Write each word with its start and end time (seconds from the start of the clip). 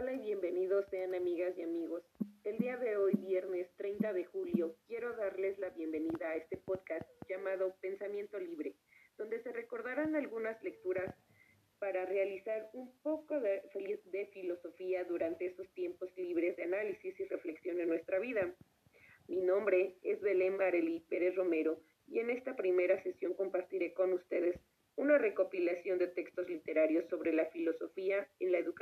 Hola 0.00 0.12
y 0.12 0.18
bienvenidos 0.20 0.86
sean 0.90 1.12
amigas 1.12 1.58
y 1.58 1.62
amigos. 1.62 2.04
El 2.44 2.56
día 2.58 2.76
de 2.76 2.96
hoy, 2.96 3.14
viernes 3.16 3.66
30 3.78 4.12
de 4.12 4.24
julio, 4.26 4.76
quiero 4.86 5.12
darles 5.16 5.58
la 5.58 5.70
bienvenida 5.70 6.30
a 6.30 6.36
este 6.36 6.56
podcast 6.56 7.04
llamado 7.28 7.74
Pensamiento 7.80 8.38
Libre, 8.38 8.76
donde 9.16 9.42
se 9.42 9.50
recordarán 9.50 10.14
algunas 10.14 10.62
lecturas 10.62 11.12
para 11.80 12.06
realizar 12.06 12.70
un 12.74 12.96
poco 13.02 13.40
de, 13.40 13.60
filosofía 14.32 15.02
durante 15.02 15.46
esos 15.46 15.68
tiempos 15.74 16.16
libres 16.16 16.54
de 16.56 16.62
análisis 16.62 17.18
y 17.18 17.24
reflexión 17.24 17.80
en 17.80 17.88
nuestra 17.88 18.20
vida. 18.20 18.54
Mi 19.26 19.40
nombre 19.40 19.96
es 20.04 20.20
Belén 20.20 20.58
Barelí 20.58 21.00
Pérez 21.08 21.34
Romero 21.34 21.80
y 22.06 22.20
en 22.20 22.30
esta 22.30 22.54
primera 22.54 23.02
sesión 23.02 23.34
compartiré 23.34 23.94
con 23.94 24.12
ustedes 24.12 24.60
una 24.94 25.18
recopilación 25.18 25.98
de 25.98 26.06
textos 26.06 26.48
literarios 26.48 27.04
sobre 27.08 27.32
la 27.32 27.46
filosofía 27.46 28.28
en 28.38 28.52
la 28.52 28.58
educación 28.58 28.77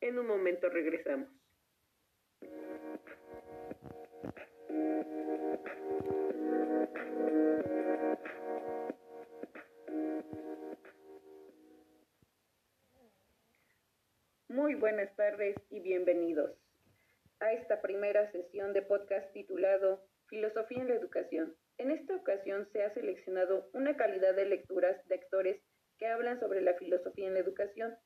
En 0.00 0.16
un 0.16 0.28
momento 0.28 0.68
regresamos. 0.68 1.28
Muy 14.48 14.74
buenas 14.76 15.14
tardes 15.16 15.56
y 15.68 15.80
bienvenidos 15.80 16.56
a 17.40 17.52
esta 17.52 17.80
primera 17.80 18.30
sesión 18.30 18.72
de 18.72 18.82
podcast 18.82 19.32
titulado 19.32 20.04
Filosofía 20.28 20.78
en 20.78 20.88
la 20.88 20.94
Educación. 20.94 21.56
En 21.76 21.90
esta 21.90 22.14
ocasión 22.14 22.68
se 22.72 22.84
ha 22.84 22.94
seleccionado 22.94 23.68
una 23.72 23.96
calidad 23.96 24.34
de 24.34 24.46
lecturas 24.46 24.96
de 25.08 25.16
actores 25.16 25.60
que 25.98 26.06
hablan 26.06 26.38
sobre 26.38 26.60
la 26.60 26.74
filosofía 26.74 27.26
en 27.26 27.34
la 27.34 27.40
educación. 27.40 27.96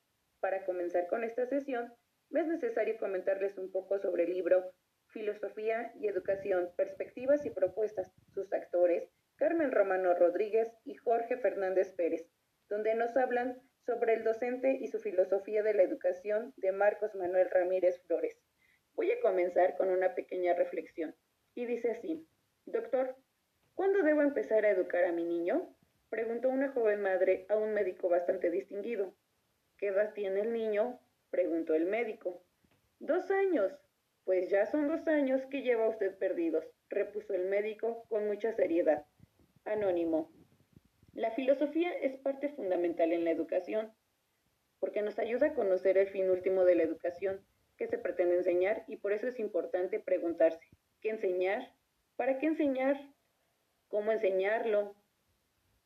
Para 0.43 0.65
comenzar 0.65 1.07
con 1.07 1.23
esta 1.23 1.45
sesión, 1.45 1.93
me 2.29 2.41
es 2.41 2.47
necesario 2.47 2.97
comentarles 2.97 3.57
un 3.57 3.71
poco 3.71 3.97
sobre 3.99 4.25
el 4.25 4.33
libro 4.33 4.73
Filosofía 5.07 5.93
y 5.95 6.09
Educación, 6.09 6.69
Perspectivas 6.75 7.45
y 7.45 7.49
Propuestas, 7.49 8.11
sus 8.33 8.51
actores, 8.51 9.09
Carmen 9.37 9.71
Romano 9.71 10.13
Rodríguez 10.13 10.69
y 10.83 10.95
Jorge 10.95 11.37
Fernández 11.37 11.93
Pérez, 11.93 12.27
donde 12.67 12.93
nos 12.93 13.15
hablan 13.15 13.57
sobre 13.85 14.15
el 14.15 14.25
docente 14.25 14.79
y 14.81 14.89
su 14.89 14.99
filosofía 14.99 15.63
de 15.63 15.75
la 15.75 15.83
educación 15.83 16.53
de 16.57 16.73
Marcos 16.73 17.15
Manuel 17.15 17.49
Ramírez 17.49 18.01
Flores. 18.05 18.37
Voy 18.95 19.13
a 19.13 19.21
comenzar 19.21 19.77
con 19.77 19.91
una 19.91 20.13
pequeña 20.13 20.53
reflexión. 20.55 21.15
Y 21.55 21.67
dice 21.67 21.91
así, 21.91 22.27
Doctor, 22.65 23.15
¿cuándo 23.75 24.03
debo 24.03 24.21
empezar 24.21 24.65
a 24.65 24.71
educar 24.71 25.05
a 25.05 25.13
mi 25.13 25.23
niño? 25.23 25.73
Preguntó 26.09 26.49
una 26.49 26.69
joven 26.73 27.01
madre 27.01 27.45
a 27.47 27.55
un 27.55 27.73
médico 27.73 28.09
bastante 28.09 28.51
distinguido. 28.51 29.15
¿Qué 29.83 29.89
edad 29.89 30.13
tiene 30.13 30.39
el 30.39 30.53
niño? 30.53 30.97
Preguntó 31.29 31.73
el 31.73 31.87
médico. 31.87 32.41
Dos 32.99 33.29
años. 33.31 33.77
Pues 34.23 34.49
ya 34.49 34.65
son 34.65 34.87
dos 34.87 35.05
años 35.09 35.45
que 35.47 35.61
lleva 35.61 35.89
usted 35.89 36.17
perdidos, 36.17 36.63
repuso 36.87 37.33
el 37.33 37.49
médico 37.49 38.05
con 38.07 38.25
mucha 38.25 38.53
seriedad. 38.53 39.05
Anónimo. 39.65 40.31
La 41.11 41.31
filosofía 41.31 41.91
es 41.97 42.15
parte 42.15 42.47
fundamental 42.47 43.11
en 43.11 43.25
la 43.25 43.31
educación, 43.31 43.91
porque 44.79 45.01
nos 45.01 45.19
ayuda 45.19 45.47
a 45.47 45.53
conocer 45.53 45.97
el 45.97 46.07
fin 46.07 46.29
último 46.29 46.63
de 46.63 46.75
la 46.75 46.83
educación, 46.83 47.45
qué 47.75 47.87
se 47.87 47.97
pretende 47.97 48.37
enseñar 48.37 48.85
y 48.87 48.95
por 48.95 49.11
eso 49.11 49.27
es 49.27 49.37
importante 49.37 49.99
preguntarse, 49.99 50.65
¿qué 51.01 51.09
enseñar? 51.09 51.73
¿Para 52.15 52.39
qué 52.39 52.45
enseñar? 52.45 52.95
¿Cómo 53.89 54.13
enseñarlo? 54.13 54.95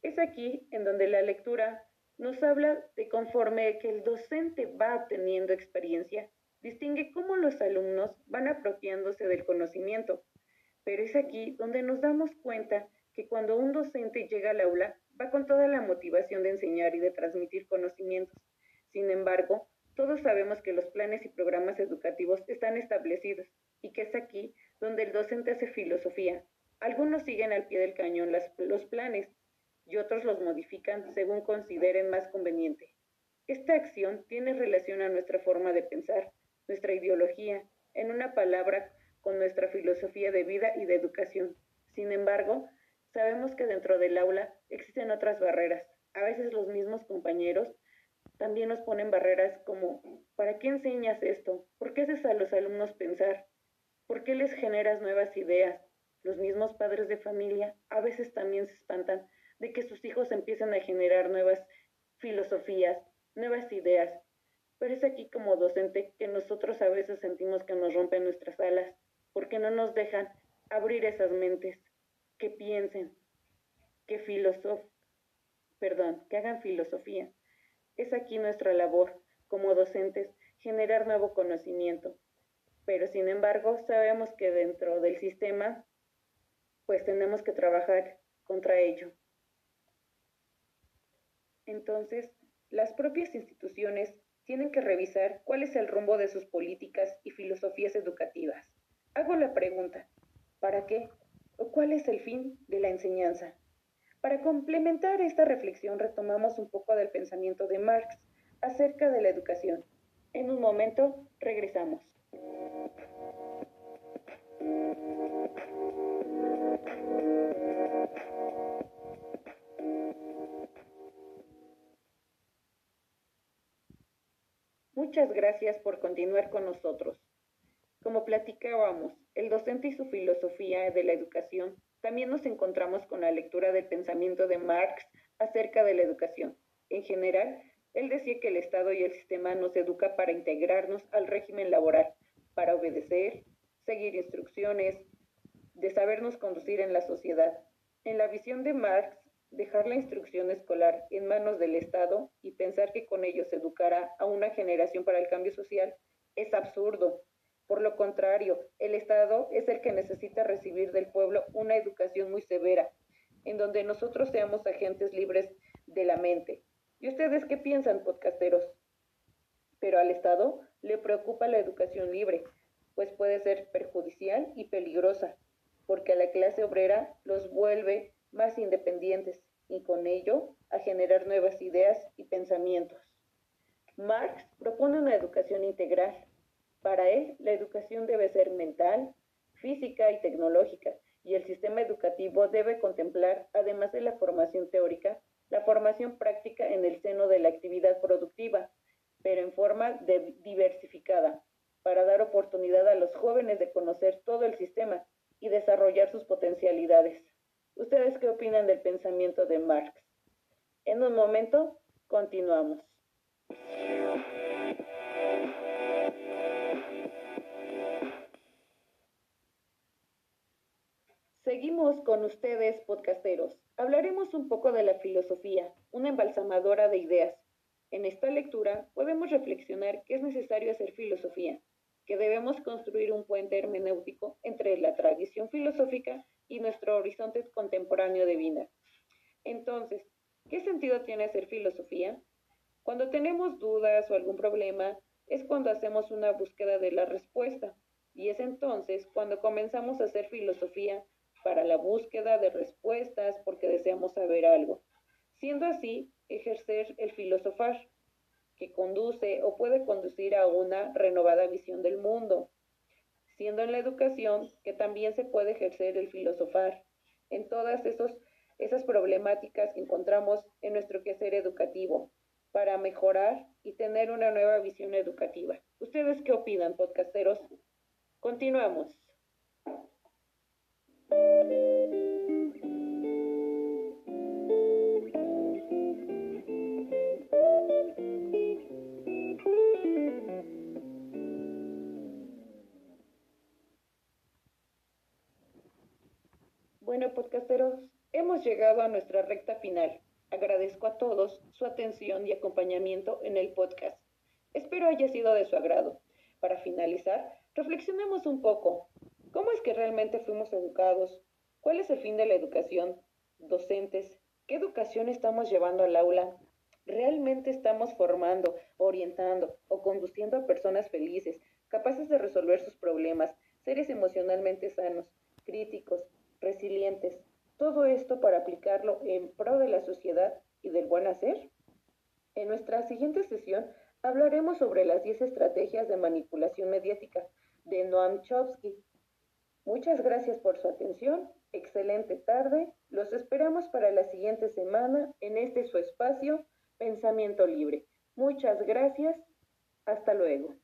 Es 0.03 0.19
aquí 0.19 0.67
en 0.69 0.83
donde 0.83 1.07
la 1.07 1.23
lectura 1.23 1.86
nos 2.17 2.41
habla 2.41 2.83
de 2.95 3.07
conforme 3.09 3.77
que 3.79 3.89
el 3.89 4.03
docente 4.03 4.65
va 4.65 4.95
obteniendo 4.95 5.53
experiencia, 5.53 6.29
distingue 6.61 7.11
cómo 7.11 7.35
los 7.35 7.61
alumnos 7.61 8.15
van 8.25 8.47
apropiándose 8.47 9.27
del 9.27 9.45
conocimiento. 9.45 10.23
Pero 10.83 11.03
es 11.03 11.15
aquí 11.15 11.51
donde 11.57 11.83
nos 11.83 12.01
damos 12.01 12.31
cuenta 12.41 12.87
que 13.13 13.27
cuando 13.27 13.55
un 13.55 13.71
docente 13.71 14.27
llega 14.27 14.51
al 14.51 14.61
aula, 14.61 14.97
va 15.19 15.29
con 15.31 15.45
toda 15.45 15.67
la 15.67 15.81
motivación 15.81 16.43
de 16.43 16.51
enseñar 16.51 16.95
y 16.95 16.99
de 16.99 17.11
transmitir 17.11 17.67
conocimientos. 17.67 18.37
Sin 18.91 19.09
embargo, 19.11 19.67
todos 19.95 20.21
sabemos 20.21 20.61
que 20.61 20.73
los 20.73 20.85
planes 20.85 21.25
y 21.25 21.29
programas 21.29 21.79
educativos 21.79 22.43
están 22.47 22.77
establecidos 22.77 23.47
y 23.81 23.91
que 23.91 24.03
es 24.03 24.15
aquí 24.15 24.53
donde 24.79 25.03
el 25.03 25.11
docente 25.11 25.51
hace 25.51 25.67
filosofía. 25.67 26.43
Algunos 26.79 27.23
siguen 27.23 27.51
al 27.51 27.67
pie 27.67 27.79
del 27.79 27.95
cañón 27.95 28.31
los 28.57 28.85
planes 28.85 29.27
y 29.89 29.97
otros 29.97 30.23
los 30.23 30.39
modifican 30.41 31.13
según 31.13 31.41
consideren 31.41 32.09
más 32.09 32.27
conveniente. 32.27 32.93
Esta 33.47 33.73
acción 33.73 34.25
tiene 34.27 34.53
relación 34.53 35.01
a 35.01 35.09
nuestra 35.09 35.39
forma 35.39 35.71
de 35.71 35.83
pensar, 35.83 36.31
nuestra 36.67 36.93
ideología, 36.93 37.63
en 37.93 38.11
una 38.11 38.33
palabra, 38.33 38.91
con 39.21 39.39
nuestra 39.39 39.69
filosofía 39.69 40.31
de 40.31 40.43
vida 40.43 40.73
y 40.75 40.85
de 40.85 40.95
educación. 40.95 41.55
Sin 41.93 42.11
embargo, 42.11 42.69
sabemos 43.13 43.55
que 43.55 43.65
dentro 43.65 43.97
del 43.97 44.17
aula 44.17 44.53
existen 44.69 45.11
otras 45.11 45.39
barreras. 45.39 45.83
A 46.13 46.23
veces 46.23 46.53
los 46.53 46.67
mismos 46.67 47.05
compañeros 47.05 47.67
también 48.37 48.69
nos 48.69 48.79
ponen 48.81 49.11
barreras 49.11 49.57
como, 49.65 50.23
¿para 50.35 50.59
qué 50.59 50.67
enseñas 50.67 51.21
esto? 51.23 51.65
¿Por 51.77 51.93
qué 51.93 52.01
haces 52.01 52.25
a 52.25 52.33
los 52.33 52.53
alumnos 52.53 52.93
pensar? 52.93 53.47
¿Por 54.05 54.23
qué 54.23 54.35
les 54.35 54.53
generas 54.53 55.01
nuevas 55.01 55.35
ideas? 55.37 55.81
Los 56.23 56.37
mismos 56.37 56.75
padres 56.75 57.07
de 57.07 57.17
familia 57.17 57.75
a 57.89 58.01
veces 58.01 58.33
también 58.33 58.67
se 58.67 58.73
espantan 58.73 59.27
hijos 60.27 60.31
empiecen 60.31 60.73
a 60.73 60.81
generar 60.81 61.29
nuevas 61.29 61.59
filosofías, 62.17 62.97
nuevas 63.35 63.71
ideas. 63.71 64.11
Pero 64.79 64.93
es 64.93 65.03
aquí 65.03 65.29
como 65.29 65.55
docente 65.55 66.13
que 66.19 66.27
nosotros 66.27 66.81
a 66.81 66.89
veces 66.89 67.19
sentimos 67.19 67.63
que 67.63 67.73
nos 67.73 67.93
rompen 67.93 68.23
nuestras 68.23 68.59
alas, 68.59 68.93
porque 69.33 69.59
no 69.59 69.71
nos 69.71 69.93
dejan 69.93 70.29
abrir 70.69 71.05
esas 71.05 71.31
mentes, 71.31 71.79
que 72.37 72.49
piensen, 72.49 73.11
que 74.05 74.19
filosof, 74.19 74.81
perdón, 75.79 76.23
que 76.29 76.37
hagan 76.37 76.61
filosofía. 76.61 77.31
Es 77.95 78.13
aquí 78.13 78.37
nuestra 78.37 78.73
labor, 78.73 79.19
como 79.47 79.73
docentes, 79.73 80.29
generar 80.59 81.07
nuevo 81.07 81.33
conocimiento. 81.33 82.15
Pero 82.85 83.07
sin 83.07 83.27
embargo, 83.27 83.79
sabemos 83.87 84.29
que 84.37 84.51
dentro 84.51 85.01
del 85.01 85.17
sistema, 85.17 85.83
pues 86.85 87.03
tenemos 87.03 87.41
que 87.41 87.53
trabajar 87.53 88.19
contra 88.43 88.79
ello. 88.79 89.11
Entonces, 91.67 92.31
las 92.71 92.93
propias 92.93 93.35
instituciones 93.35 94.13
tienen 94.45 94.71
que 94.71 94.81
revisar 94.81 95.41
cuál 95.43 95.63
es 95.63 95.75
el 95.75 95.87
rumbo 95.87 96.17
de 96.17 96.29
sus 96.29 96.45
políticas 96.45 97.15
y 97.23 97.31
filosofías 97.31 97.95
educativas. 97.95 98.65
Hago 99.13 99.35
la 99.35 99.53
pregunta, 99.53 100.07
¿para 100.59 100.85
qué? 100.85 101.09
¿O 101.57 101.71
cuál 101.71 101.91
es 101.91 102.07
el 102.07 102.21
fin 102.21 102.57
de 102.67 102.79
la 102.79 102.89
enseñanza? 102.89 103.53
Para 104.21 104.41
complementar 104.41 105.21
esta 105.21 105.45
reflexión 105.45 105.99
retomamos 105.99 106.57
un 106.57 106.69
poco 106.69 106.95
del 106.95 107.09
pensamiento 107.09 107.67
de 107.67 107.79
Marx 107.79 108.17
acerca 108.61 109.11
de 109.11 109.21
la 109.21 109.29
educación. 109.29 109.83
En 110.33 110.49
un 110.49 110.61
momento 110.61 111.27
regresamos. 111.39 112.01
Muchas 124.97 125.31
gracias 125.31 125.77
por 125.81 125.99
continuar 125.99 126.49
con 126.49 126.65
nosotros. 126.65 127.19
Como 128.01 128.25
platicábamos, 128.25 129.13
el 129.35 129.47
docente 129.47 129.89
y 129.89 129.91
su 129.93 130.05
filosofía 130.05 130.89
de 130.89 131.03
la 131.03 131.13
educación 131.13 131.75
también 132.01 132.31
nos 132.31 132.47
encontramos 132.47 133.05
con 133.05 133.21
la 133.21 133.29
lectura 133.29 133.71
del 133.71 133.85
pensamiento 133.85 134.47
de 134.47 134.57
Marx 134.57 135.05
acerca 135.37 135.83
de 135.83 135.93
la 135.93 136.01
educación. 136.01 136.57
En 136.89 137.03
general, 137.03 137.61
él 137.93 138.09
decía 138.09 138.39
que 138.39 138.47
el 138.47 138.57
Estado 138.57 138.91
y 138.91 139.03
el 139.03 139.13
sistema 139.13 139.53
nos 139.53 139.75
educa 139.75 140.15
para 140.15 140.31
integrarnos 140.31 141.03
al 141.11 141.27
régimen 141.27 141.69
laboral, 141.69 142.15
para 142.55 142.73
obedecer, 142.73 143.43
seguir 143.85 144.15
instrucciones, 144.15 144.97
de 145.75 145.91
sabernos 145.91 146.37
conducir 146.37 146.79
en 146.79 146.91
la 146.91 147.01
sociedad. 147.01 147.55
En 148.03 148.17
la 148.17 148.29
visión 148.29 148.63
de 148.63 148.73
Marx, 148.73 149.15
dejar 149.51 149.87
la 149.87 149.95
instrucción 149.95 150.51
escolar 150.51 151.05
en 151.09 151.27
manos 151.27 151.59
del 151.59 151.75
Estado 151.75 152.31
y 152.41 152.51
pensar 152.51 152.91
que 152.91 153.05
con 153.05 153.23
ello 153.23 153.45
se 153.45 153.57
educará 153.57 154.11
a 154.19 154.25
una 154.25 154.49
generación 154.51 155.03
para 155.03 155.19
el 155.19 155.27
cambio 155.27 155.53
social 155.53 155.95
es 156.35 156.53
absurdo, 156.53 157.21
por 157.67 157.81
lo 157.81 157.97
contrario, 157.97 158.59
el 158.79 158.95
Estado 158.95 159.49
es 159.51 159.67
el 159.67 159.81
que 159.81 159.91
necesita 159.91 160.43
recibir 160.45 160.93
del 160.93 161.11
pueblo 161.11 161.43
una 161.53 161.75
educación 161.75 162.31
muy 162.31 162.41
severa, 162.41 162.89
en 163.43 163.57
donde 163.57 163.83
nosotros 163.83 164.29
seamos 164.29 164.65
agentes 164.65 165.11
libres 165.11 165.49
de 165.85 166.05
la 166.05 166.15
mente. 166.15 166.63
¿Y 166.99 167.09
ustedes 167.09 167.45
qué 167.45 167.57
piensan, 167.57 168.03
podcasteros? 168.03 168.63
Pero 169.79 169.99
al 169.99 170.09
Estado 170.11 170.61
le 170.81 170.97
preocupa 170.97 171.47
la 171.47 171.59
educación 171.59 172.11
libre, 172.11 172.45
pues 172.95 173.11
puede 173.11 173.41
ser 173.41 173.69
perjudicial 173.71 174.53
y 174.55 174.69
peligrosa, 174.69 175.35
porque 175.85 176.13
a 176.13 176.15
la 176.15 176.31
clase 176.31 176.63
obrera 176.63 177.13
los 177.25 177.51
vuelve 177.51 178.13
más 178.37 178.57
independientes 178.57 179.43
y 179.67 179.83
con 179.83 180.07
ello 180.07 180.55
a 180.69 180.79
generar 180.79 181.27
nuevas 181.27 181.61
ideas 181.61 181.97
y 182.15 182.23
pensamientos. 182.23 182.99
Marx 183.97 184.47
propone 184.59 184.99
una 184.99 185.15
educación 185.15 185.63
integral. 185.63 186.15
Para 186.81 187.09
él, 187.09 187.35
la 187.39 187.51
educación 187.51 188.05
debe 188.05 188.29
ser 188.29 188.51
mental, 188.51 189.13
física 189.55 190.11
y 190.11 190.21
tecnológica, 190.21 190.93
y 191.23 191.33
el 191.33 191.43
sistema 191.45 191.81
educativo 191.81 192.47
debe 192.47 192.79
contemplar, 192.79 193.47
además 193.53 193.91
de 193.91 194.01
la 194.01 194.13
formación 194.13 194.69
teórica, 194.69 195.19
la 195.49 195.61
formación 195.61 196.17
práctica 196.17 196.67
en 196.67 196.85
el 196.85 197.01
seno 197.01 197.27
de 197.27 197.39
la 197.39 197.49
actividad 197.49 197.99
productiva, 197.99 198.69
pero 199.23 199.41
en 199.41 199.51
forma 199.53 199.99
diversificada, 200.43 201.43
para 201.81 202.05
dar 202.05 202.21
oportunidad 202.21 202.87
a 202.87 202.95
los 202.95 203.13
jóvenes 203.15 203.59
de 203.59 203.71
conocer 203.71 204.21
todo 204.25 204.43
el 204.45 204.57
sistema 204.57 205.03
y 205.39 205.49
desarrollar 205.49 206.11
sus 206.11 206.23
potencialidades. 206.25 207.21
¿Ustedes 207.77 208.17
qué 208.17 208.27
opinan 208.27 208.65
del 208.65 208.81
pensamiento 208.81 209.45
de 209.45 209.59
Marx? 209.59 209.93
En 210.85 211.03
un 211.03 211.13
momento, 211.13 211.77
continuamos. 212.07 212.79
Seguimos 221.43 222.03
con 222.03 222.25
ustedes, 222.25 222.83
podcasteros. 222.85 223.55
Hablaremos 223.77 224.33
un 224.33 224.49
poco 224.49 224.71
de 224.71 224.81
la 224.81 224.95
filosofía, 224.95 225.71
una 225.91 226.09
embalsamadora 226.09 226.89
de 226.89 226.97
ideas. 226.97 227.35
En 227.91 228.05
esta 228.05 228.31
lectura 228.31 228.89
podemos 228.95 229.29
reflexionar 229.29 230.03
que 230.03 230.15
es 230.15 230.23
necesario 230.23 230.71
hacer 230.71 230.93
filosofía, 230.93 231.59
que 232.07 232.17
debemos 232.17 232.59
construir 232.61 233.13
un 233.13 233.23
puente 233.23 233.59
hermenéutico 233.59 234.39
entre 234.41 234.77
la 234.77 234.95
tradición 234.95 235.49
filosófica 235.49 236.25
y 236.47 236.59
nuestro 236.59 236.97
horizonte 236.97 237.46
de. 238.27 238.69
Entonces, 239.43 240.01
¿qué 240.49 240.61
sentido 240.61 241.01
tiene 241.01 241.25
hacer 241.25 241.47
filosofía? 241.47 242.19
Cuando 242.83 243.09
tenemos 243.09 243.59
dudas 243.59 244.09
o 244.11 244.15
algún 244.15 244.35
problema, 244.35 244.97
es 245.27 245.43
cuando 245.43 245.69
hacemos 245.69 246.11
una 246.11 246.31
búsqueda 246.31 246.77
de 246.77 246.91
la 246.91 247.05
respuesta. 247.05 247.75
Y 248.13 248.29
es 248.29 248.39
entonces 248.39 249.07
cuando 249.13 249.39
comenzamos 249.39 249.99
a 249.99 250.05
hacer 250.05 250.29
filosofía 250.29 251.03
para 251.43 251.63
la 251.63 251.77
búsqueda 251.77 252.37
de 252.37 252.49
respuestas 252.49 253.35
porque 253.45 253.67
deseamos 253.67 254.13
saber 254.13 254.45
algo, 254.45 254.81
siendo 255.39 255.65
así 255.65 256.11
ejercer 256.29 256.95
el 256.97 257.11
filosofar, 257.11 257.87
que 258.57 258.71
conduce 258.71 259.43
o 259.43 259.55
puede 259.55 259.85
conducir 259.85 260.35
a 260.35 260.47
una 260.47 260.91
renovada 260.93 261.45
visión 261.47 261.83
del 261.83 261.99
mundo, 261.99 262.49
siendo 263.37 263.61
en 263.61 263.71
la 263.71 263.77
educación 263.77 264.49
que 264.63 264.73
también 264.73 265.13
se 265.13 265.25
puede 265.25 265.51
ejercer 265.51 265.95
el 265.97 266.09
filosofar 266.09 266.83
en 267.29 267.47
todas 267.49 267.85
esos, 267.85 268.11
esas 268.57 268.83
problemáticas 268.83 269.73
que 269.73 269.81
encontramos 269.81 270.43
en 270.61 270.73
nuestro 270.73 271.03
quehacer 271.03 271.33
educativo 271.33 272.11
para 272.51 272.77
mejorar 272.77 273.45
y 273.63 273.73
tener 273.73 274.11
una 274.11 274.31
nueva 274.31 274.59
visión 274.59 274.93
educativa. 274.93 275.59
¿Ustedes 275.79 276.21
qué 276.23 276.31
opinan, 276.31 276.75
podcasteros? 276.75 277.39
Continuamos. 278.19 278.87
Llegado 298.47 298.81
a 298.81 298.87
nuestra 298.87 299.23
recta 299.23 299.55
final. 299.55 299.99
Agradezco 300.31 300.87
a 300.87 300.97
todos 300.97 301.41
su 301.51 301.65
atención 301.65 302.25
y 302.25 302.31
acompañamiento 302.31 303.19
en 303.21 303.35
el 303.35 303.51
podcast. 303.51 303.99
Espero 304.53 304.87
haya 304.87 305.09
sido 305.09 305.33
de 305.33 305.45
su 305.45 305.57
agrado. 305.57 305.99
Para 306.39 306.57
finalizar, 306.59 307.33
reflexionemos 307.55 308.25
un 308.25 308.41
poco. 308.41 308.87
¿Cómo 309.33 309.51
es 309.51 309.59
que 309.59 309.73
realmente 309.73 310.21
fuimos 310.21 310.53
educados? 310.53 311.19
¿Cuál 311.59 311.81
es 311.81 311.89
el 311.89 311.99
fin 311.99 312.15
de 312.15 312.25
la 312.25 312.35
educación? 312.35 312.95
Docentes, 313.37 314.17
¿qué 314.47 314.55
educación 314.55 315.09
estamos 315.09 315.49
llevando 315.49 315.83
al 315.83 315.97
aula? 315.97 316.37
¿Realmente 316.85 317.49
estamos 317.49 317.93
formando, 317.95 318.55
orientando 318.77 319.57
o 319.67 319.81
conduciendo 319.81 320.37
a 320.37 320.45
personas 320.45 320.89
felices, 320.89 321.37
capaces 321.67 322.07
de 322.07 322.17
resolver 322.17 322.61
sus 322.61 322.77
problemas, 322.77 323.35
seres 323.65 323.89
emocionalmente 323.89 324.69
sanos, 324.69 325.05
críticos, 325.43 325.99
resilientes? 326.39 327.26
Todo 327.57 327.85
esto 327.85 328.19
para 328.19 328.39
aplicarlo 328.39 328.99
en 329.03 329.31
pro 329.33 329.57
de 329.57 329.69
la 329.69 329.81
sociedad 329.81 330.33
y 330.61 330.69
del 330.69 330.87
buen 330.87 331.07
hacer. 331.07 331.49
En 332.35 332.47
nuestra 332.47 332.87
siguiente 332.87 333.23
sesión 333.23 333.65
hablaremos 334.03 334.57
sobre 334.59 334.85
las 334.85 335.03
10 335.03 335.21
estrategias 335.21 335.87
de 335.87 335.97
manipulación 335.97 336.69
mediática 336.69 337.27
de 337.65 337.83
Noam 337.85 338.21
Chomsky 338.21 338.83
Muchas 339.67 340.01
gracias 340.01 340.39
por 340.39 340.57
su 340.57 340.69
atención. 340.69 341.29
Excelente 341.51 342.15
tarde. 342.15 342.71
Los 342.89 343.11
esperamos 343.11 343.67
para 343.67 343.91
la 343.91 344.09
siguiente 344.09 344.49
semana 344.51 345.11
en 345.19 345.37
este 345.37 345.67
su 345.67 345.77
espacio, 345.77 346.45
Pensamiento 346.77 347.45
Libre. 347.45 347.85
Muchas 348.15 348.65
gracias. 348.65 349.17
Hasta 349.85 350.13
luego. 350.13 350.55